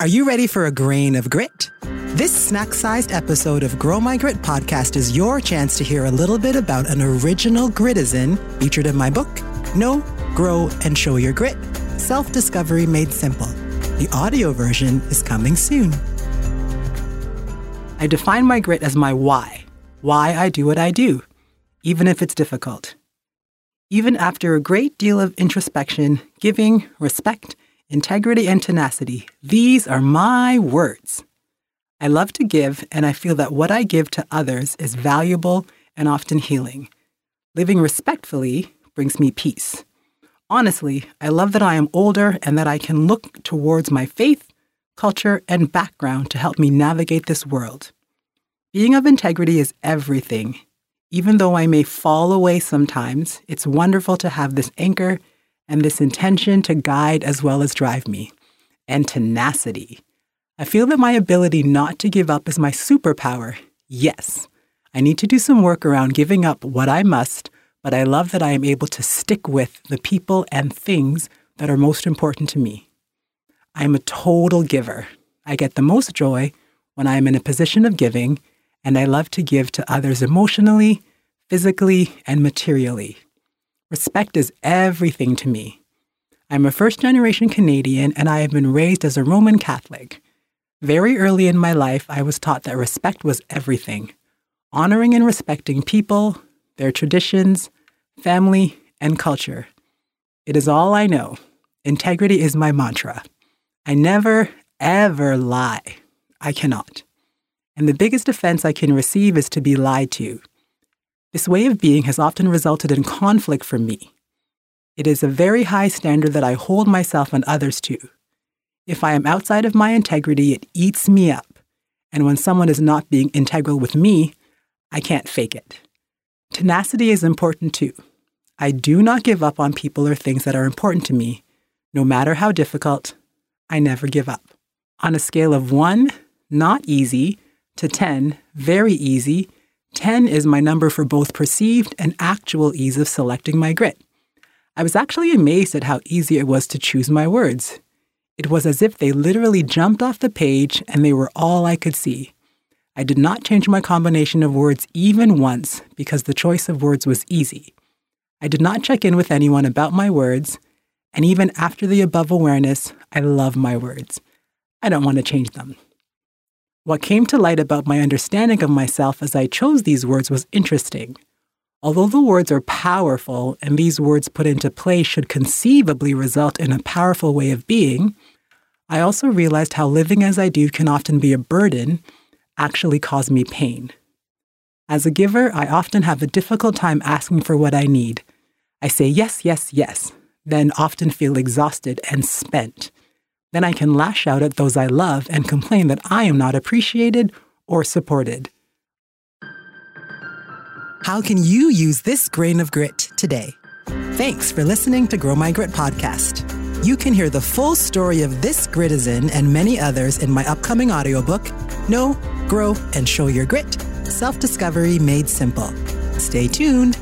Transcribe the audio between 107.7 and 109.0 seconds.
And the biggest offense I can